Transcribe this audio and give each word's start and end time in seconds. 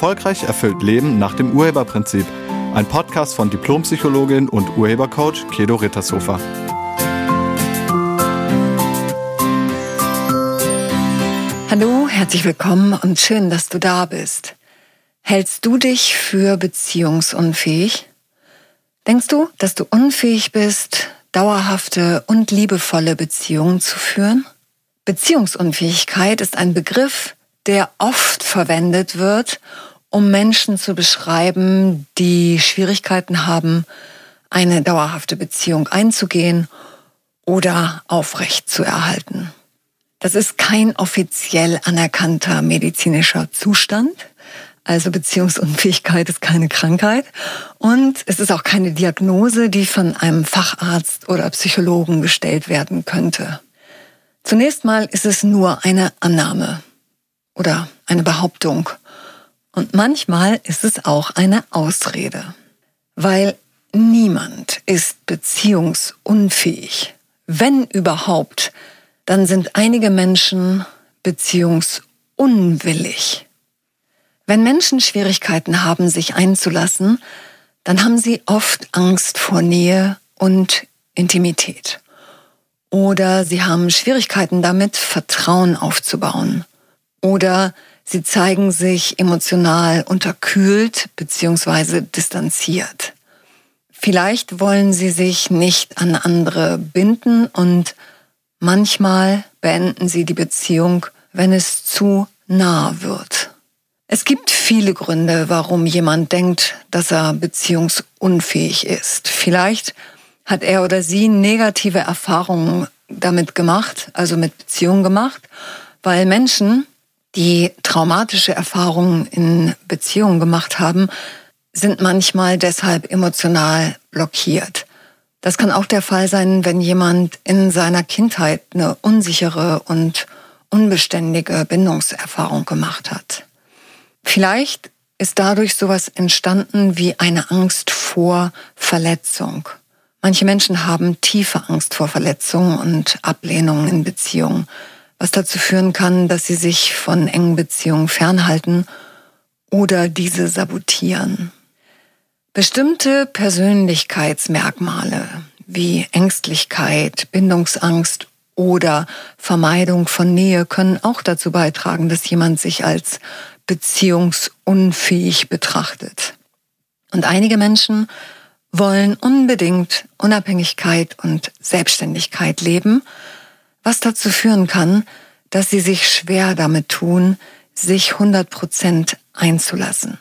Erfolgreich 0.00 0.44
erfüllt 0.44 0.82
Leben 0.82 1.18
nach 1.18 1.34
dem 1.34 1.52
Urheberprinzip. 1.52 2.24
Ein 2.72 2.86
Podcast 2.86 3.34
von 3.34 3.50
Diplompsychologin 3.50 4.48
und 4.48 4.78
Urhebercoach 4.78 5.46
Kedo 5.54 5.74
Rittershofer. 5.74 6.40
Hallo, 11.68 12.08
herzlich 12.08 12.46
willkommen 12.46 12.94
und 12.94 13.20
schön, 13.20 13.50
dass 13.50 13.68
du 13.68 13.78
da 13.78 14.06
bist. 14.06 14.54
Hältst 15.20 15.66
du 15.66 15.76
dich 15.76 16.16
für 16.16 16.56
beziehungsunfähig? 16.56 18.08
Denkst 19.06 19.26
du, 19.26 19.50
dass 19.58 19.74
du 19.74 19.84
unfähig 19.90 20.52
bist, 20.52 21.08
dauerhafte 21.32 22.24
und 22.26 22.50
liebevolle 22.50 23.16
Beziehungen 23.16 23.82
zu 23.82 23.98
führen? 23.98 24.46
Beziehungsunfähigkeit 25.04 26.40
ist 26.40 26.56
ein 26.56 26.72
Begriff, 26.72 27.36
der 27.66 27.90
oft 27.98 28.42
verwendet 28.42 29.18
wird, 29.18 29.60
um 30.10 30.30
Menschen 30.30 30.76
zu 30.76 30.94
beschreiben, 30.94 32.06
die 32.18 32.58
Schwierigkeiten 32.58 33.46
haben, 33.46 33.84
eine 34.50 34.82
dauerhafte 34.82 35.36
Beziehung 35.36 35.88
einzugehen 35.88 36.68
oder 37.46 38.02
aufrecht 38.08 38.68
zu 38.68 38.82
erhalten. 38.82 39.52
Das 40.18 40.34
ist 40.34 40.58
kein 40.58 40.94
offiziell 40.96 41.80
anerkannter 41.84 42.60
medizinischer 42.60 43.50
Zustand. 43.52 44.28
Also 44.84 45.10
Beziehungsunfähigkeit 45.10 46.28
ist 46.28 46.40
keine 46.40 46.68
Krankheit 46.68 47.26
und 47.78 48.22
es 48.26 48.40
ist 48.40 48.50
auch 48.50 48.62
keine 48.62 48.92
Diagnose, 48.92 49.70
die 49.70 49.86
von 49.86 50.16
einem 50.16 50.44
Facharzt 50.44 51.28
oder 51.28 51.48
Psychologen 51.50 52.22
gestellt 52.22 52.68
werden 52.68 53.04
könnte. 53.04 53.60
Zunächst 54.42 54.84
mal 54.84 55.04
ist 55.10 55.26
es 55.26 55.42
nur 55.42 55.84
eine 55.84 56.12
Annahme 56.20 56.82
oder 57.54 57.88
eine 58.06 58.22
Behauptung. 58.22 58.90
Und 59.72 59.94
manchmal 59.94 60.60
ist 60.64 60.82
es 60.84 61.04
auch 61.04 61.30
eine 61.30 61.64
Ausrede, 61.70 62.54
weil 63.14 63.56
niemand 63.92 64.82
ist 64.86 65.24
beziehungsunfähig. 65.26 67.14
Wenn 67.46 67.84
überhaupt, 67.84 68.72
dann 69.26 69.46
sind 69.46 69.76
einige 69.76 70.10
Menschen 70.10 70.84
beziehungsunwillig. 71.22 73.46
Wenn 74.46 74.64
Menschen 74.64 75.00
Schwierigkeiten 75.00 75.84
haben, 75.84 76.08
sich 76.08 76.34
einzulassen, 76.34 77.22
dann 77.84 78.02
haben 78.04 78.18
sie 78.18 78.42
oft 78.46 78.88
Angst 78.92 79.38
vor 79.38 79.62
Nähe 79.62 80.16
und 80.34 80.88
Intimität. 81.14 82.00
Oder 82.90 83.44
sie 83.44 83.62
haben 83.62 83.90
Schwierigkeiten 83.90 84.62
damit, 84.62 84.96
Vertrauen 84.96 85.76
aufzubauen. 85.76 86.64
Oder 87.22 87.72
sie 88.10 88.22
zeigen 88.24 88.72
sich 88.72 89.18
emotional 89.20 90.02
unterkühlt 90.02 91.10
bzw. 91.16 92.00
distanziert. 92.00 93.12
Vielleicht 93.92 94.58
wollen 94.58 94.92
sie 94.92 95.10
sich 95.10 95.50
nicht 95.50 95.98
an 95.98 96.16
andere 96.16 96.78
binden 96.78 97.46
und 97.46 97.94
manchmal 98.58 99.44
beenden 99.60 100.08
sie 100.08 100.24
die 100.24 100.34
Beziehung, 100.34 101.06
wenn 101.32 101.52
es 101.52 101.84
zu 101.84 102.26
nah 102.46 102.96
wird. 103.00 103.50
Es 104.08 104.24
gibt 104.24 104.50
viele 104.50 104.92
Gründe, 104.92 105.48
warum 105.48 105.86
jemand 105.86 106.32
denkt, 106.32 106.74
dass 106.90 107.12
er 107.12 107.32
beziehungsunfähig 107.32 108.86
ist. 108.86 109.28
Vielleicht 109.28 109.94
hat 110.44 110.64
er 110.64 110.82
oder 110.82 111.04
sie 111.04 111.28
negative 111.28 112.00
Erfahrungen 112.00 112.88
damit 113.08 113.54
gemacht, 113.54 114.10
also 114.14 114.36
mit 114.36 114.58
Beziehungen 114.58 115.04
gemacht, 115.04 115.48
weil 116.02 116.26
Menschen, 116.26 116.86
die 117.36 117.72
traumatische 117.82 118.54
Erfahrungen 118.54 119.26
in 119.26 119.74
Beziehungen 119.86 120.40
gemacht 120.40 120.78
haben, 120.78 121.08
sind 121.72 122.00
manchmal 122.00 122.58
deshalb 122.58 123.10
emotional 123.10 123.96
blockiert. 124.10 124.86
Das 125.40 125.56
kann 125.56 125.70
auch 125.70 125.86
der 125.86 126.02
Fall 126.02 126.28
sein, 126.28 126.64
wenn 126.64 126.80
jemand 126.80 127.38
in 127.44 127.70
seiner 127.70 128.02
Kindheit 128.02 128.62
eine 128.74 128.96
unsichere 128.96 129.82
und 129.86 130.26
unbeständige 130.68 131.64
Bindungserfahrung 131.64 132.64
gemacht 132.64 133.10
hat. 133.10 133.44
Vielleicht 134.22 134.90
ist 135.18 135.38
dadurch 135.38 135.74
sowas 135.74 136.08
entstanden 136.08 136.98
wie 136.98 137.18
eine 137.18 137.50
Angst 137.50 137.90
vor 137.90 138.52
Verletzung. 138.74 139.68
Manche 140.22 140.44
Menschen 140.44 140.86
haben 140.86 141.20
tiefe 141.20 141.64
Angst 141.68 141.94
vor 141.94 142.08
Verletzungen 142.08 142.78
und 142.78 143.18
Ablehnungen 143.22 143.88
in 143.88 144.04
Beziehungen 144.04 144.66
was 145.20 145.30
dazu 145.30 145.58
führen 145.58 145.92
kann, 145.92 146.26
dass 146.26 146.46
sie 146.46 146.56
sich 146.56 146.94
von 146.94 147.28
engen 147.28 147.54
Beziehungen 147.54 148.08
fernhalten 148.08 148.86
oder 149.70 150.08
diese 150.08 150.48
sabotieren. 150.48 151.52
Bestimmte 152.54 153.26
Persönlichkeitsmerkmale 153.26 155.28
wie 155.66 156.08
Ängstlichkeit, 156.10 157.28
Bindungsangst 157.30 158.26
oder 158.56 159.06
Vermeidung 159.36 160.08
von 160.08 160.34
Nähe 160.34 160.66
können 160.66 160.98
auch 161.02 161.22
dazu 161.22 161.52
beitragen, 161.52 162.08
dass 162.08 162.28
jemand 162.28 162.58
sich 162.58 162.84
als 162.84 163.20
beziehungsunfähig 163.66 165.48
betrachtet. 165.48 166.34
Und 167.12 167.24
einige 167.24 167.58
Menschen 167.58 168.08
wollen 168.72 169.14
unbedingt 169.14 170.06
Unabhängigkeit 170.16 171.16
und 171.22 171.52
Selbstständigkeit 171.60 172.62
leben, 172.62 173.02
was 173.82 174.00
dazu 174.00 174.30
führen 174.30 174.66
kann, 174.66 175.04
dass 175.50 175.70
sie 175.70 175.80
sich 175.80 176.08
schwer 176.08 176.54
damit 176.54 176.88
tun, 176.88 177.38
sich 177.74 178.14
100 178.14 178.50
Prozent 178.50 179.16
einzulassen. 179.32 180.18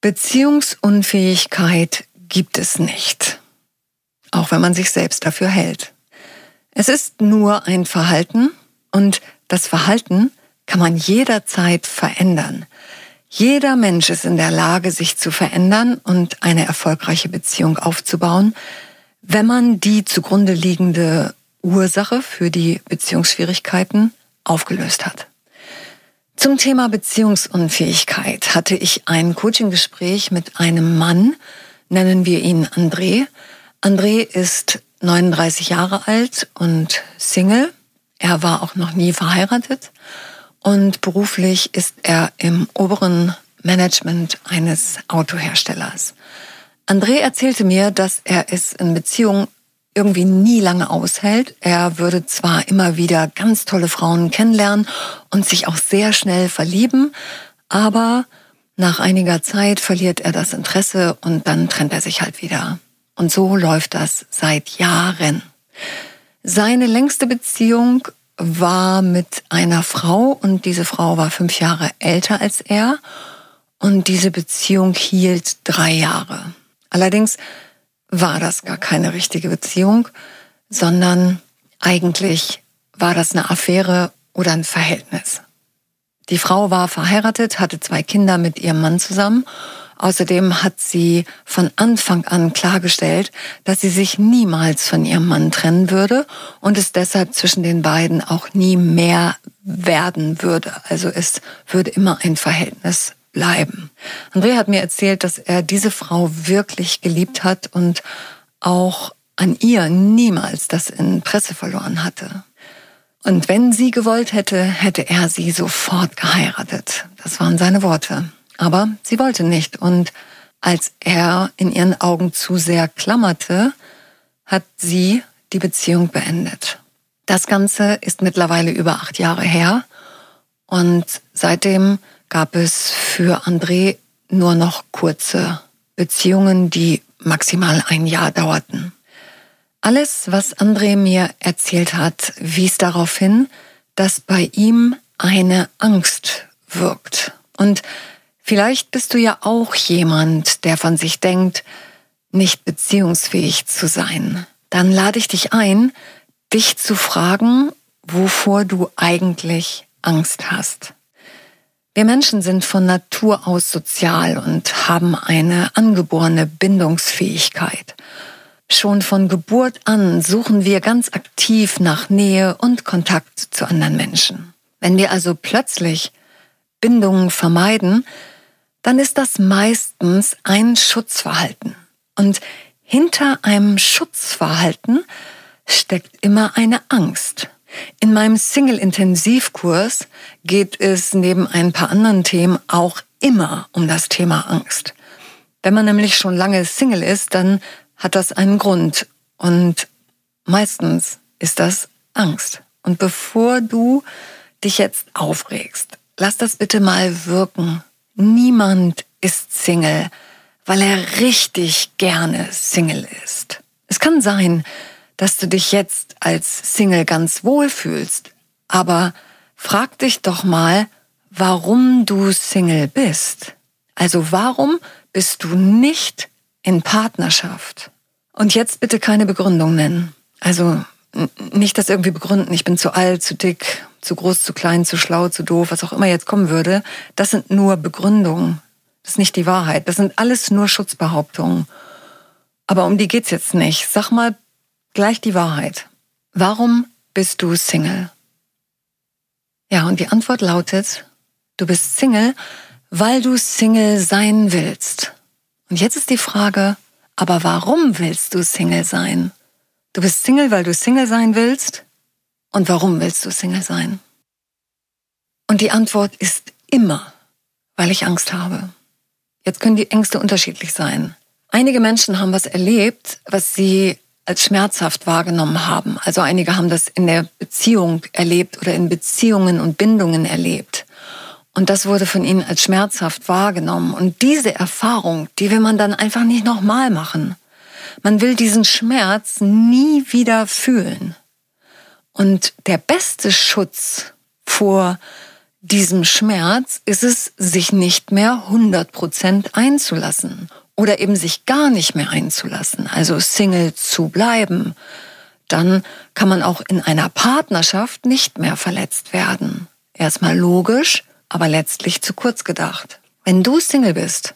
Beziehungsunfähigkeit 0.00 2.04
gibt 2.28 2.58
es 2.58 2.78
nicht, 2.78 3.40
auch 4.30 4.50
wenn 4.50 4.60
man 4.60 4.74
sich 4.74 4.90
selbst 4.90 5.26
dafür 5.26 5.48
hält. 5.48 5.92
Es 6.70 6.88
ist 6.88 7.20
nur 7.20 7.66
ein 7.66 7.86
Verhalten 7.86 8.50
und 8.92 9.20
das 9.48 9.66
Verhalten 9.66 10.30
kann 10.66 10.80
man 10.80 10.96
jederzeit 10.96 11.86
verändern. 11.86 12.66
Jeder 13.28 13.76
Mensch 13.76 14.10
ist 14.10 14.24
in 14.24 14.36
der 14.36 14.50
Lage, 14.50 14.90
sich 14.90 15.16
zu 15.16 15.30
verändern 15.30 16.00
und 16.04 16.42
eine 16.42 16.66
erfolgreiche 16.66 17.28
Beziehung 17.28 17.78
aufzubauen, 17.78 18.54
wenn 19.22 19.46
man 19.46 19.80
die 19.80 20.04
zugrunde 20.04 20.52
liegende 20.52 21.34
Ursache 21.62 22.22
für 22.22 22.50
die 22.50 22.80
Beziehungsschwierigkeiten 22.88 24.12
aufgelöst 24.44 25.06
hat. 25.06 25.26
Zum 26.36 26.58
Thema 26.58 26.88
Beziehungsunfähigkeit 26.88 28.54
hatte 28.54 28.76
ich 28.76 29.08
ein 29.08 29.34
Coaching-Gespräch 29.34 30.30
mit 30.30 30.60
einem 30.60 30.98
Mann, 30.98 31.34
nennen 31.88 32.26
wir 32.26 32.40
ihn 32.40 32.66
André. 32.66 33.26
André 33.80 34.20
ist 34.20 34.82
39 35.00 35.70
Jahre 35.70 36.06
alt 36.06 36.48
und 36.54 37.02
Single. 37.16 37.72
Er 38.18 38.42
war 38.42 38.62
auch 38.62 38.74
noch 38.74 38.92
nie 38.92 39.12
verheiratet 39.12 39.92
und 40.60 41.00
beruflich 41.00 41.74
ist 41.74 41.94
er 42.02 42.32
im 42.38 42.68
oberen 42.74 43.34
Management 43.62 44.38
eines 44.44 44.96
Autoherstellers. 45.08 46.14
André 46.86 47.18
erzählte 47.18 47.64
mir, 47.64 47.90
dass 47.90 48.20
er 48.24 48.52
es 48.52 48.72
in 48.72 48.94
Beziehungen 48.94 49.48
irgendwie 49.96 50.24
nie 50.24 50.60
lange 50.60 50.90
aushält. 50.90 51.56
Er 51.60 51.98
würde 51.98 52.26
zwar 52.26 52.68
immer 52.68 52.96
wieder 52.96 53.26
ganz 53.28 53.64
tolle 53.64 53.88
Frauen 53.88 54.30
kennenlernen 54.30 54.86
und 55.30 55.46
sich 55.46 55.66
auch 55.66 55.76
sehr 55.76 56.12
schnell 56.12 56.48
verlieben, 56.48 57.14
aber 57.68 58.26
nach 58.76 59.00
einiger 59.00 59.42
Zeit 59.42 59.80
verliert 59.80 60.20
er 60.20 60.32
das 60.32 60.52
Interesse 60.52 61.16
und 61.22 61.46
dann 61.46 61.68
trennt 61.68 61.92
er 61.92 62.02
sich 62.02 62.20
halt 62.20 62.42
wieder. 62.42 62.78
Und 63.14 63.32
so 63.32 63.56
läuft 63.56 63.94
das 63.94 64.26
seit 64.30 64.78
Jahren. 64.78 65.42
Seine 66.42 66.86
längste 66.86 67.26
Beziehung 67.26 68.06
war 68.36 69.00
mit 69.00 69.44
einer 69.48 69.82
Frau 69.82 70.38
und 70.42 70.66
diese 70.66 70.84
Frau 70.84 71.16
war 71.16 71.30
fünf 71.30 71.58
Jahre 71.58 71.90
älter 71.98 72.40
als 72.40 72.60
er 72.60 72.98
und 73.78 74.08
diese 74.08 74.30
Beziehung 74.30 74.92
hielt 74.92 75.56
drei 75.64 75.92
Jahre. 75.92 76.52
Allerdings 76.90 77.38
war 78.08 78.40
das 78.40 78.62
gar 78.62 78.76
keine 78.76 79.12
richtige 79.12 79.48
Beziehung, 79.48 80.08
sondern 80.68 81.40
eigentlich 81.80 82.62
war 82.94 83.14
das 83.14 83.32
eine 83.32 83.50
Affäre 83.50 84.12
oder 84.32 84.52
ein 84.52 84.64
Verhältnis. 84.64 85.42
Die 86.28 86.38
Frau 86.38 86.70
war 86.70 86.88
verheiratet, 86.88 87.60
hatte 87.60 87.78
zwei 87.78 88.02
Kinder 88.02 88.38
mit 88.38 88.58
ihrem 88.58 88.80
Mann 88.80 88.98
zusammen. 88.98 89.44
Außerdem 89.98 90.62
hat 90.62 90.78
sie 90.78 91.24
von 91.44 91.70
Anfang 91.76 92.26
an 92.26 92.52
klargestellt, 92.52 93.32
dass 93.64 93.80
sie 93.80 93.88
sich 93.88 94.18
niemals 94.18 94.86
von 94.86 95.06
ihrem 95.06 95.26
Mann 95.26 95.50
trennen 95.50 95.90
würde 95.90 96.26
und 96.60 96.76
es 96.76 96.92
deshalb 96.92 97.32
zwischen 97.32 97.62
den 97.62 97.80
beiden 97.80 98.22
auch 98.22 98.52
nie 98.52 98.76
mehr 98.76 99.36
werden 99.62 100.42
würde. 100.42 100.72
Also 100.88 101.08
es 101.08 101.40
würde 101.66 101.90
immer 101.90 102.18
ein 102.22 102.36
Verhältnis 102.36 103.15
bleiben. 103.36 103.90
Andrea 104.32 104.56
hat 104.56 104.68
mir 104.68 104.80
erzählt, 104.80 105.22
dass 105.22 105.36
er 105.36 105.60
diese 105.60 105.90
Frau 105.90 106.30
wirklich 106.32 107.02
geliebt 107.02 107.44
hat 107.44 107.68
und 107.70 108.02
auch 108.60 109.14
an 109.36 109.58
ihr 109.60 109.90
niemals 109.90 110.68
das 110.68 110.88
Interesse 110.88 111.54
verloren 111.54 112.02
hatte. 112.02 112.44
Und 113.24 113.50
wenn 113.50 113.72
sie 113.72 113.90
gewollt 113.90 114.32
hätte, 114.32 114.62
hätte 114.62 115.10
er 115.10 115.28
sie 115.28 115.50
sofort 115.50 116.16
geheiratet. 116.16 117.04
Das 117.22 117.38
waren 117.38 117.58
seine 117.58 117.82
Worte. 117.82 118.24
Aber 118.56 118.88
sie 119.02 119.18
wollte 119.18 119.44
nicht. 119.44 119.82
Und 119.82 120.14
als 120.62 120.92
er 121.00 121.50
in 121.58 121.70
ihren 121.72 122.00
Augen 122.00 122.32
zu 122.32 122.56
sehr 122.56 122.88
klammerte, 122.88 123.74
hat 124.46 124.64
sie 124.78 125.22
die 125.52 125.58
Beziehung 125.58 126.08
beendet. 126.08 126.78
Das 127.26 127.46
Ganze 127.46 127.98
ist 128.00 128.22
mittlerweile 128.22 128.70
über 128.70 128.92
acht 128.92 129.18
Jahre 129.18 129.42
her. 129.42 129.84
Und 130.64 131.04
seitdem 131.34 131.98
gab 132.28 132.56
es 132.56 132.90
für 132.90 133.46
André 133.46 133.96
nur 134.28 134.54
noch 134.54 134.84
kurze 134.90 135.60
Beziehungen, 135.94 136.70
die 136.70 137.02
maximal 137.18 137.84
ein 137.88 138.06
Jahr 138.06 138.30
dauerten. 138.30 138.92
Alles, 139.80 140.30
was 140.32 140.56
André 140.56 140.96
mir 140.96 141.30
erzählt 141.38 141.94
hat, 141.94 142.32
wies 142.38 142.76
darauf 142.78 143.16
hin, 143.16 143.48
dass 143.94 144.20
bei 144.20 144.50
ihm 144.52 144.96
eine 145.16 145.68
Angst 145.78 146.46
wirkt. 146.68 147.32
Und 147.56 147.82
vielleicht 148.42 148.90
bist 148.90 149.14
du 149.14 149.18
ja 149.18 149.38
auch 149.40 149.74
jemand, 149.74 150.64
der 150.64 150.76
von 150.76 150.96
sich 150.96 151.20
denkt, 151.20 151.64
nicht 152.32 152.64
beziehungsfähig 152.64 153.66
zu 153.66 153.86
sein. 153.86 154.46
Dann 154.70 154.90
lade 154.90 155.18
ich 155.18 155.28
dich 155.28 155.52
ein, 155.52 155.92
dich 156.52 156.76
zu 156.76 156.94
fragen, 156.96 157.70
wovor 158.02 158.64
du 158.64 158.90
eigentlich 158.96 159.86
Angst 160.02 160.50
hast. 160.50 160.94
Wir 161.96 162.04
Menschen 162.04 162.42
sind 162.42 162.62
von 162.62 162.84
Natur 162.84 163.48
aus 163.48 163.70
sozial 163.70 164.36
und 164.36 164.86
haben 164.86 165.14
eine 165.14 165.70
angeborene 165.76 166.44
Bindungsfähigkeit. 166.44 167.94
Schon 168.68 169.00
von 169.00 169.28
Geburt 169.28 169.80
an 169.86 170.20
suchen 170.20 170.66
wir 170.66 170.82
ganz 170.82 171.08
aktiv 171.14 171.80
nach 171.80 172.10
Nähe 172.10 172.54
und 172.58 172.84
Kontakt 172.84 173.38
zu 173.38 173.66
anderen 173.66 173.96
Menschen. 173.96 174.52
Wenn 174.78 174.98
wir 174.98 175.10
also 175.10 175.34
plötzlich 175.34 176.12
Bindungen 176.82 177.30
vermeiden, 177.30 178.04
dann 178.82 178.98
ist 178.98 179.16
das 179.16 179.38
meistens 179.38 180.36
ein 180.42 180.76
Schutzverhalten. 180.76 181.76
Und 182.14 182.42
hinter 182.82 183.38
einem 183.40 183.78
Schutzverhalten 183.78 185.02
steckt 185.66 186.18
immer 186.20 186.58
eine 186.58 186.82
Angst. 186.90 187.48
In 188.00 188.12
meinem 188.12 188.36
Single-Intensivkurs 188.36 190.06
geht 190.44 190.80
es 190.80 191.14
neben 191.14 191.46
ein 191.46 191.72
paar 191.72 191.90
anderen 191.90 192.24
Themen 192.24 192.58
auch 192.68 193.00
immer 193.20 193.68
um 193.72 193.88
das 193.88 194.08
Thema 194.08 194.42
Angst. 194.48 194.94
Wenn 195.62 195.74
man 195.74 195.84
nämlich 195.84 196.16
schon 196.16 196.36
lange 196.36 196.64
Single 196.64 197.02
ist, 197.02 197.34
dann 197.34 197.60
hat 197.96 198.14
das 198.14 198.32
einen 198.32 198.58
Grund. 198.58 199.06
Und 199.36 199.88
meistens 200.44 201.18
ist 201.38 201.58
das 201.58 201.88
Angst. 202.14 202.62
Und 202.82 202.98
bevor 202.98 203.60
du 203.60 204.04
dich 204.62 204.78
jetzt 204.78 205.06
aufregst, 205.14 205.98
lass 206.18 206.36
das 206.36 206.56
bitte 206.56 206.80
mal 206.80 207.26
wirken. 207.26 207.82
Niemand 208.14 209.04
ist 209.20 209.52
Single, 209.52 210.08
weil 210.64 210.82
er 210.82 211.20
richtig 211.20 211.90
gerne 211.96 212.48
Single 212.52 213.06
ist. 213.24 213.60
Es 213.88 214.00
kann 214.00 214.20
sein, 214.20 214.64
dass 215.16 215.36
du 215.36 215.48
dich 215.48 215.72
jetzt 215.72 216.16
als 216.20 216.74
Single 216.74 217.04
ganz 217.04 217.44
wohl 217.44 217.70
fühlst, 217.70 218.30
aber 218.68 219.14
frag 219.54 219.98
dich 219.98 220.22
doch 220.22 220.44
mal, 220.44 220.86
warum 221.30 222.06
du 222.06 222.32
Single 222.32 222.88
bist. 222.88 223.54
Also 223.94 224.30
warum 224.30 224.78
bist 225.12 225.44
du 225.44 225.48
nicht 225.56 226.28
in 226.62 226.82
Partnerschaft? 226.82 227.90
Und 228.32 228.54
jetzt 228.54 228.80
bitte 228.80 229.00
keine 229.00 229.24
Begründung 229.24 229.74
nennen. 229.74 230.14
Also 230.40 230.84
nicht 231.52 231.78
das 231.78 231.88
irgendwie 231.88 232.10
begründen, 232.10 232.52
ich 232.52 232.64
bin 232.64 232.76
zu 232.76 232.92
alt, 232.92 233.22
zu 233.22 233.34
dick, 233.34 233.86
zu 234.02 234.14
groß, 234.14 234.42
zu 234.42 234.52
klein, 234.52 234.84
zu 234.84 234.98
schlau, 234.98 235.30
zu 235.30 235.42
doof, 235.42 235.70
was 235.70 235.82
auch 235.82 235.94
immer 235.94 236.06
jetzt 236.06 236.26
kommen 236.26 236.50
würde. 236.50 236.82
Das 237.14 237.30
sind 237.30 237.50
nur 237.50 237.76
Begründungen. 237.78 238.60
Das 239.02 239.12
ist 239.12 239.18
nicht 239.18 239.36
die 239.36 239.46
Wahrheit. 239.46 239.88
Das 239.88 239.96
sind 239.96 240.12
alles 240.16 240.50
nur 240.50 240.68
Schutzbehauptungen. 240.68 241.66
Aber 242.66 242.84
um 242.84 242.98
die 242.98 243.08
geht's 243.08 243.30
jetzt 243.30 243.54
nicht. 243.54 243.88
Sag 243.88 244.10
mal 244.10 244.36
gleich 244.96 245.20
die 245.20 245.34
Wahrheit. 245.34 245.88
Warum 246.32 246.86
bist 247.14 247.42
du 247.42 247.54
Single? 247.54 248.10
Ja, 249.70 249.86
und 249.86 250.00
die 250.00 250.08
Antwort 250.08 250.40
lautet, 250.40 251.04
du 251.56 251.66
bist 251.66 251.96
Single, 251.96 252.34
weil 252.90 253.22
du 253.22 253.36
Single 253.36 254.00
sein 254.00 254.52
willst. 254.52 255.12
Und 255.70 255.80
jetzt 255.80 255.96
ist 255.96 256.10
die 256.10 256.18
Frage, 256.18 256.76
aber 257.14 257.44
warum 257.44 257.98
willst 257.98 258.34
du 258.34 258.42
Single 258.42 258.84
sein? 258.84 259.32
Du 259.92 260.00
bist 260.00 260.24
Single, 260.24 260.50
weil 260.50 260.64
du 260.64 260.72
Single 260.72 261.06
sein 261.06 261.34
willst? 261.34 261.84
Und 262.50 262.68
warum 262.68 263.00
willst 263.00 263.24
du 263.24 263.30
Single 263.30 263.62
sein? 263.62 264.00
Und 265.46 265.60
die 265.60 265.70
Antwort 265.70 266.16
ist 266.16 266.52
immer, 266.70 267.12
weil 267.76 267.90
ich 267.90 268.06
Angst 268.06 268.32
habe. 268.32 268.70
Jetzt 269.44 269.60
können 269.60 269.76
die 269.76 269.90
Ängste 269.90 270.18
unterschiedlich 270.20 270.72
sein. 270.72 271.14
Einige 271.48 271.80
Menschen 271.80 272.18
haben 272.18 272.32
was 272.32 272.46
erlebt, 272.46 273.20
was 273.26 273.54
sie 273.54 273.98
als 274.26 274.44
schmerzhaft 274.44 275.06
wahrgenommen 275.06 275.66
haben. 275.66 275.98
Also 276.04 276.20
einige 276.20 276.56
haben 276.56 276.68
das 276.68 276.88
in 276.88 277.06
der 277.06 277.26
Beziehung 277.38 278.02
erlebt 278.12 278.58
oder 278.58 278.74
in 278.74 278.88
Beziehungen 278.88 279.60
und 279.60 279.78
Bindungen 279.78 280.24
erlebt. 280.24 280.84
Und 281.54 281.70
das 281.70 281.86
wurde 281.86 282.04
von 282.04 282.24
ihnen 282.24 282.44
als 282.44 282.62
schmerzhaft 282.62 283.28
wahrgenommen. 283.28 283.94
Und 283.94 284.20
diese 284.20 284.54
Erfahrung, 284.54 285.28
die 285.38 285.50
will 285.50 285.60
man 285.60 285.78
dann 285.78 285.94
einfach 285.94 286.24
nicht 286.24 286.44
nochmal 286.44 286.90
machen. 286.90 287.36
Man 288.02 288.20
will 288.20 288.34
diesen 288.34 288.64
Schmerz 288.64 289.40
nie 289.40 290.04
wieder 290.10 290.46
fühlen. 290.46 291.14
Und 292.12 292.52
der 292.66 292.78
beste 292.78 293.32
Schutz 293.32 294.12
vor 294.44 294.98
diesem 295.60 296.04
Schmerz 296.04 296.82
ist 296.84 297.04
es, 297.04 297.32
sich 297.36 297.72
nicht 297.72 298.12
mehr 298.12 298.42
100 298.48 298.92
Prozent 298.92 299.54
einzulassen 299.54 300.50
oder 300.76 301.00
eben 301.00 301.16
sich 301.16 301.46
gar 301.46 301.70
nicht 301.70 301.94
mehr 301.94 302.10
einzulassen, 302.10 302.86
also 302.86 303.18
Single 303.18 303.74
zu 303.74 304.08
bleiben, 304.08 304.74
dann 305.48 305.82
kann 306.14 306.28
man 306.28 306.42
auch 306.42 306.60
in 306.68 306.80
einer 306.80 307.08
Partnerschaft 307.08 308.04
nicht 308.04 308.38
mehr 308.38 308.56
verletzt 308.56 309.12
werden. 309.12 309.68
Erstmal 309.94 310.36
logisch, 310.36 311.04
aber 311.28 311.48
letztlich 311.48 312.02
zu 312.02 312.12
kurz 312.12 312.44
gedacht. 312.44 313.00
Wenn 313.24 313.42
du 313.42 313.58
Single 313.58 313.94
bist 313.94 314.34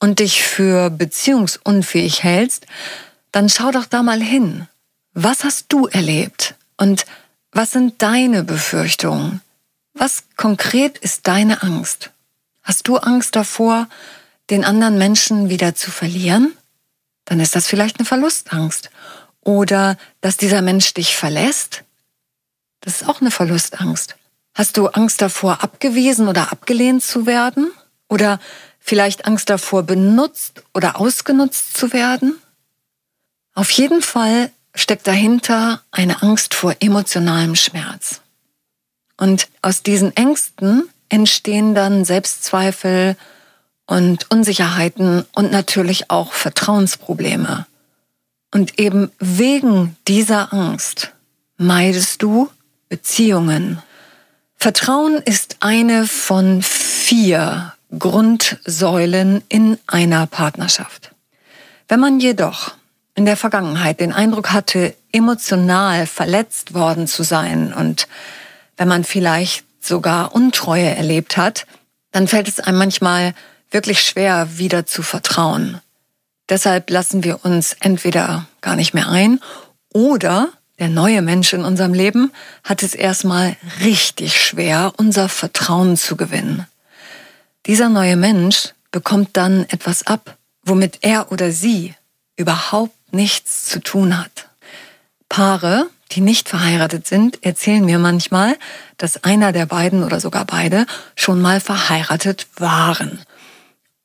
und 0.00 0.18
dich 0.18 0.42
für 0.42 0.90
beziehungsunfähig 0.90 2.22
hältst, 2.22 2.66
dann 3.32 3.48
schau 3.48 3.70
doch 3.70 3.86
da 3.86 4.02
mal 4.02 4.20
hin. 4.20 4.68
Was 5.12 5.44
hast 5.44 5.66
du 5.68 5.86
erlebt? 5.86 6.54
Und 6.76 7.04
was 7.52 7.72
sind 7.72 8.02
deine 8.02 8.42
Befürchtungen? 8.42 9.40
Was 9.92 10.24
konkret 10.36 10.98
ist 10.98 11.26
deine 11.28 11.62
Angst? 11.62 12.10
Hast 12.62 12.88
du 12.88 12.96
Angst 12.96 13.36
davor, 13.36 13.88
den 14.50 14.64
anderen 14.64 14.98
Menschen 14.98 15.48
wieder 15.48 15.74
zu 15.74 15.90
verlieren, 15.90 16.56
dann 17.24 17.40
ist 17.40 17.56
das 17.56 17.66
vielleicht 17.66 17.98
eine 17.98 18.06
Verlustangst. 18.06 18.90
Oder 19.40 19.96
dass 20.20 20.36
dieser 20.36 20.62
Mensch 20.62 20.94
dich 20.94 21.16
verlässt, 21.16 21.84
das 22.80 23.00
ist 23.00 23.08
auch 23.08 23.20
eine 23.20 23.30
Verlustangst. 23.30 24.16
Hast 24.54 24.76
du 24.76 24.88
Angst 24.88 25.22
davor, 25.22 25.62
abgewiesen 25.62 26.28
oder 26.28 26.52
abgelehnt 26.52 27.02
zu 27.02 27.26
werden? 27.26 27.72
Oder 28.08 28.38
vielleicht 28.78 29.26
Angst 29.26 29.50
davor, 29.50 29.82
benutzt 29.82 30.62
oder 30.74 31.00
ausgenutzt 31.00 31.76
zu 31.76 31.92
werden? 31.92 32.36
Auf 33.54 33.70
jeden 33.70 34.02
Fall 34.02 34.50
steckt 34.74 35.06
dahinter 35.06 35.82
eine 35.90 36.22
Angst 36.22 36.54
vor 36.54 36.76
emotionalem 36.80 37.56
Schmerz. 37.56 38.20
Und 39.16 39.48
aus 39.62 39.82
diesen 39.82 40.14
Ängsten 40.16 40.88
entstehen 41.08 41.74
dann 41.74 42.04
Selbstzweifel, 42.04 43.16
und 43.86 44.30
Unsicherheiten 44.30 45.24
und 45.34 45.50
natürlich 45.50 46.10
auch 46.10 46.32
Vertrauensprobleme. 46.32 47.66
Und 48.52 48.78
eben 48.78 49.10
wegen 49.18 49.96
dieser 50.06 50.52
Angst 50.52 51.12
meidest 51.56 52.22
du 52.22 52.50
Beziehungen. 52.88 53.82
Vertrauen 54.56 55.16
ist 55.16 55.56
eine 55.60 56.06
von 56.06 56.62
vier 56.62 57.74
Grundsäulen 57.98 59.42
in 59.48 59.78
einer 59.86 60.26
Partnerschaft. 60.26 61.10
Wenn 61.88 62.00
man 62.00 62.20
jedoch 62.20 62.74
in 63.14 63.26
der 63.26 63.36
Vergangenheit 63.36 64.00
den 64.00 64.12
Eindruck 64.12 64.52
hatte, 64.52 64.94
emotional 65.12 66.06
verletzt 66.06 66.74
worden 66.74 67.06
zu 67.06 67.22
sein 67.22 67.72
und 67.72 68.08
wenn 68.76 68.88
man 68.88 69.04
vielleicht 69.04 69.64
sogar 69.80 70.34
Untreue 70.34 70.96
erlebt 70.96 71.36
hat, 71.36 71.66
dann 72.10 72.26
fällt 72.26 72.48
es 72.48 72.60
einem 72.60 72.78
manchmal 72.78 73.34
wirklich 73.74 74.00
schwer, 74.00 74.56
wieder 74.56 74.86
zu 74.86 75.02
vertrauen. 75.02 75.80
Deshalb 76.48 76.88
lassen 76.88 77.24
wir 77.24 77.44
uns 77.44 77.76
entweder 77.80 78.46
gar 78.60 78.76
nicht 78.76 78.94
mehr 78.94 79.08
ein 79.08 79.40
oder 79.92 80.48
der 80.78 80.88
neue 80.88 81.22
Mensch 81.22 81.52
in 81.52 81.64
unserem 81.64 81.94
Leben 81.94 82.32
hat 82.64 82.82
es 82.82 82.94
erstmal 82.94 83.56
richtig 83.80 84.40
schwer, 84.40 84.92
unser 84.96 85.28
Vertrauen 85.28 85.96
zu 85.96 86.16
gewinnen. 86.16 86.66
Dieser 87.66 87.88
neue 87.88 88.16
Mensch 88.16 88.74
bekommt 88.90 89.36
dann 89.36 89.66
etwas 89.68 90.06
ab, 90.06 90.36
womit 90.64 90.98
er 91.02 91.30
oder 91.30 91.52
sie 91.52 91.94
überhaupt 92.36 92.94
nichts 93.12 93.66
zu 93.66 93.80
tun 93.80 94.18
hat. 94.18 94.48
Paare, 95.28 95.86
die 96.12 96.20
nicht 96.20 96.48
verheiratet 96.48 97.06
sind, 97.06 97.44
erzählen 97.44 97.84
mir 97.84 97.98
manchmal, 97.98 98.56
dass 98.98 99.22
einer 99.24 99.52
der 99.52 99.66
beiden 99.66 100.02
oder 100.02 100.20
sogar 100.20 100.44
beide 100.44 100.86
schon 101.16 101.40
mal 101.40 101.60
verheiratet 101.60 102.46
waren 102.56 103.20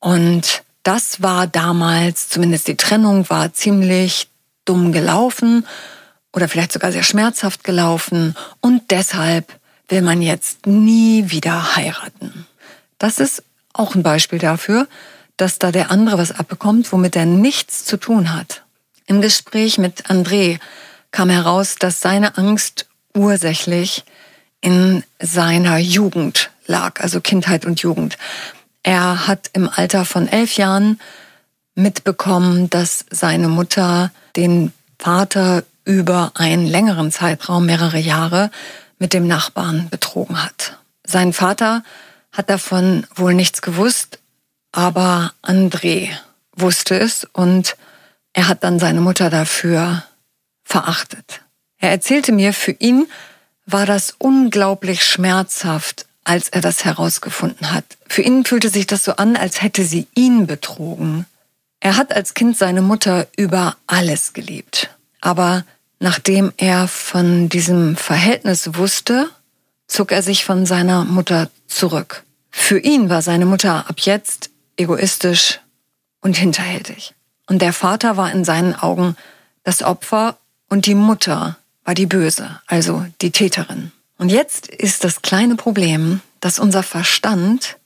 Und 0.00 0.62
das 0.82 1.22
war 1.22 1.46
damals, 1.46 2.28
zumindest 2.28 2.66
die 2.68 2.76
Trennung 2.76 3.28
war 3.30 3.52
ziemlich 3.52 4.28
dumm 4.64 4.92
gelaufen 4.92 5.66
oder 6.32 6.48
vielleicht 6.48 6.72
sogar 6.72 6.92
sehr 6.92 7.02
schmerzhaft 7.02 7.64
gelaufen 7.64 8.34
und 8.60 8.90
deshalb 8.90 9.58
will 9.88 10.02
man 10.02 10.22
jetzt 10.22 10.66
nie 10.66 11.30
wieder 11.30 11.76
heiraten. 11.76 12.46
Das 12.98 13.18
ist 13.18 13.42
auch 13.72 13.94
ein 13.94 14.02
Beispiel 14.02 14.38
dafür, 14.38 14.86
dass 15.36 15.58
da 15.58 15.72
der 15.72 15.90
andere 15.90 16.18
was 16.18 16.32
abbekommt, 16.32 16.92
womit 16.92 17.16
er 17.16 17.26
nichts 17.26 17.84
zu 17.84 17.96
tun 17.96 18.32
hat. 18.32 18.62
Im 19.06 19.20
Gespräch 19.20 19.78
mit 19.78 20.06
André 20.06 20.58
kam 21.10 21.30
heraus, 21.30 21.76
dass 21.78 22.00
seine 22.00 22.38
Angst 22.38 22.86
ursächlich 23.14 24.04
in 24.60 25.02
seiner 25.18 25.78
Jugend 25.78 26.50
lag, 26.66 27.00
also 27.00 27.20
Kindheit 27.20 27.64
und 27.64 27.80
Jugend. 27.80 28.16
Er 28.82 29.26
hat 29.26 29.50
im 29.52 29.68
Alter 29.68 30.04
von 30.04 30.28
elf 30.28 30.56
Jahren 30.56 31.00
mitbekommen, 31.74 32.70
dass 32.70 33.04
seine 33.10 33.48
Mutter 33.48 34.10
den 34.36 34.72
Vater 34.98 35.64
über 35.84 36.32
einen 36.34 36.66
längeren 36.66 37.10
Zeitraum, 37.10 37.66
mehrere 37.66 37.98
Jahre, 37.98 38.50
mit 38.98 39.12
dem 39.12 39.26
Nachbarn 39.26 39.88
betrogen 39.90 40.42
hat. 40.42 40.78
Sein 41.04 41.32
Vater 41.32 41.82
hat 42.32 42.50
davon 42.50 43.06
wohl 43.14 43.34
nichts 43.34 43.62
gewusst, 43.62 44.18
aber 44.72 45.32
André 45.42 46.10
wusste 46.54 46.98
es 46.98 47.26
und 47.32 47.76
er 48.32 48.46
hat 48.46 48.62
dann 48.62 48.78
seine 48.78 49.00
Mutter 49.00 49.30
dafür 49.30 50.04
verachtet. 50.62 51.42
Er 51.78 51.90
erzählte 51.90 52.32
mir, 52.32 52.52
für 52.52 52.72
ihn 52.72 53.06
war 53.66 53.86
das 53.86 54.14
unglaublich 54.18 55.02
schmerzhaft, 55.02 56.06
als 56.30 56.48
er 56.48 56.60
das 56.60 56.84
herausgefunden 56.84 57.72
hat. 57.72 57.84
Für 58.06 58.22
ihn 58.22 58.44
fühlte 58.44 58.68
sich 58.68 58.86
das 58.86 59.02
so 59.02 59.16
an, 59.16 59.34
als 59.34 59.62
hätte 59.62 59.82
sie 59.84 60.06
ihn 60.14 60.46
betrogen. 60.46 61.26
Er 61.80 61.96
hat 61.96 62.14
als 62.14 62.34
Kind 62.34 62.56
seine 62.56 62.82
Mutter 62.82 63.26
über 63.36 63.76
alles 63.88 64.32
geliebt. 64.32 64.90
Aber 65.20 65.64
nachdem 65.98 66.52
er 66.56 66.86
von 66.86 67.48
diesem 67.48 67.96
Verhältnis 67.96 68.76
wusste, 68.76 69.28
zog 69.88 70.12
er 70.12 70.22
sich 70.22 70.44
von 70.44 70.66
seiner 70.66 71.04
Mutter 71.04 71.50
zurück. 71.66 72.22
Für 72.52 72.78
ihn 72.78 73.10
war 73.10 73.22
seine 73.22 73.44
Mutter 73.44 73.90
ab 73.90 73.98
jetzt 73.98 74.50
egoistisch 74.76 75.58
und 76.20 76.36
hinterhältig. 76.36 77.12
Und 77.48 77.60
der 77.60 77.72
Vater 77.72 78.16
war 78.16 78.30
in 78.30 78.44
seinen 78.44 78.76
Augen 78.76 79.16
das 79.64 79.82
Opfer 79.82 80.38
und 80.68 80.86
die 80.86 80.94
Mutter 80.94 81.56
war 81.84 81.94
die 81.94 82.06
Böse, 82.06 82.60
also 82.68 83.04
die 83.20 83.32
Täterin. 83.32 83.90
Und 84.20 84.28
jetzt 84.28 84.68
ist 84.68 85.02
das 85.02 85.22
kleine 85.22 85.56
Problem, 85.56 86.20
dass 86.40 86.58
unser 86.58 86.82
Verstand 86.82 87.78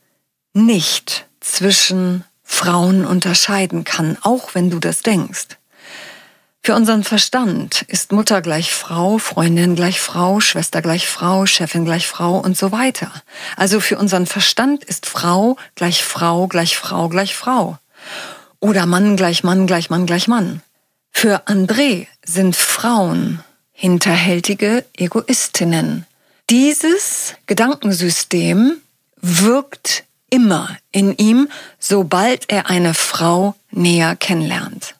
nicht 0.52 1.26
zwischen 1.38 2.24
Frauen 2.42 3.06
unterscheiden 3.06 3.84
kann, 3.84 4.18
auch 4.20 4.52
wenn 4.56 4.68
du 4.68 4.80
das 4.80 5.04
denkst. 5.04 5.46
Für 6.60 6.74
unseren 6.74 7.04
Verstand 7.04 7.82
ist 7.82 8.10
Mutter 8.10 8.42
gleich 8.42 8.72
Frau, 8.72 9.18
Freundin 9.18 9.76
gleich 9.76 10.00
Frau, 10.00 10.40
Schwester 10.40 10.82
gleich 10.82 11.06
Frau, 11.06 11.46
Chefin 11.46 11.84
gleich 11.84 12.08
Frau 12.08 12.38
und 12.38 12.56
so 12.56 12.72
weiter. 12.72 13.12
Also 13.56 13.78
für 13.78 13.96
unseren 13.96 14.26
Verstand 14.26 14.82
ist 14.82 15.06
Frau 15.06 15.56
gleich 15.76 16.02
Frau 16.02 16.48
gleich 16.48 16.76
Frau 16.76 17.08
gleich 17.08 17.36
Frau. 17.36 17.78
Oder 18.58 18.86
Mann 18.86 19.16
gleich 19.16 19.44
Mann 19.44 19.68
gleich 19.68 19.88
Mann 19.88 20.04
gleich 20.04 20.26
Mann. 20.26 20.62
Für 21.12 21.46
André 21.46 22.08
sind 22.24 22.56
Frauen 22.56 23.44
hinterhältige 23.70 24.84
Egoistinnen. 24.96 26.06
Dieses 26.50 27.34
Gedankensystem 27.46 28.80
wirkt 29.20 30.04
immer 30.28 30.76
in 30.92 31.16
ihm, 31.16 31.48
sobald 31.78 32.50
er 32.50 32.68
eine 32.68 32.92
Frau 32.92 33.54
näher 33.70 34.14
kennenlernt. 34.14 34.94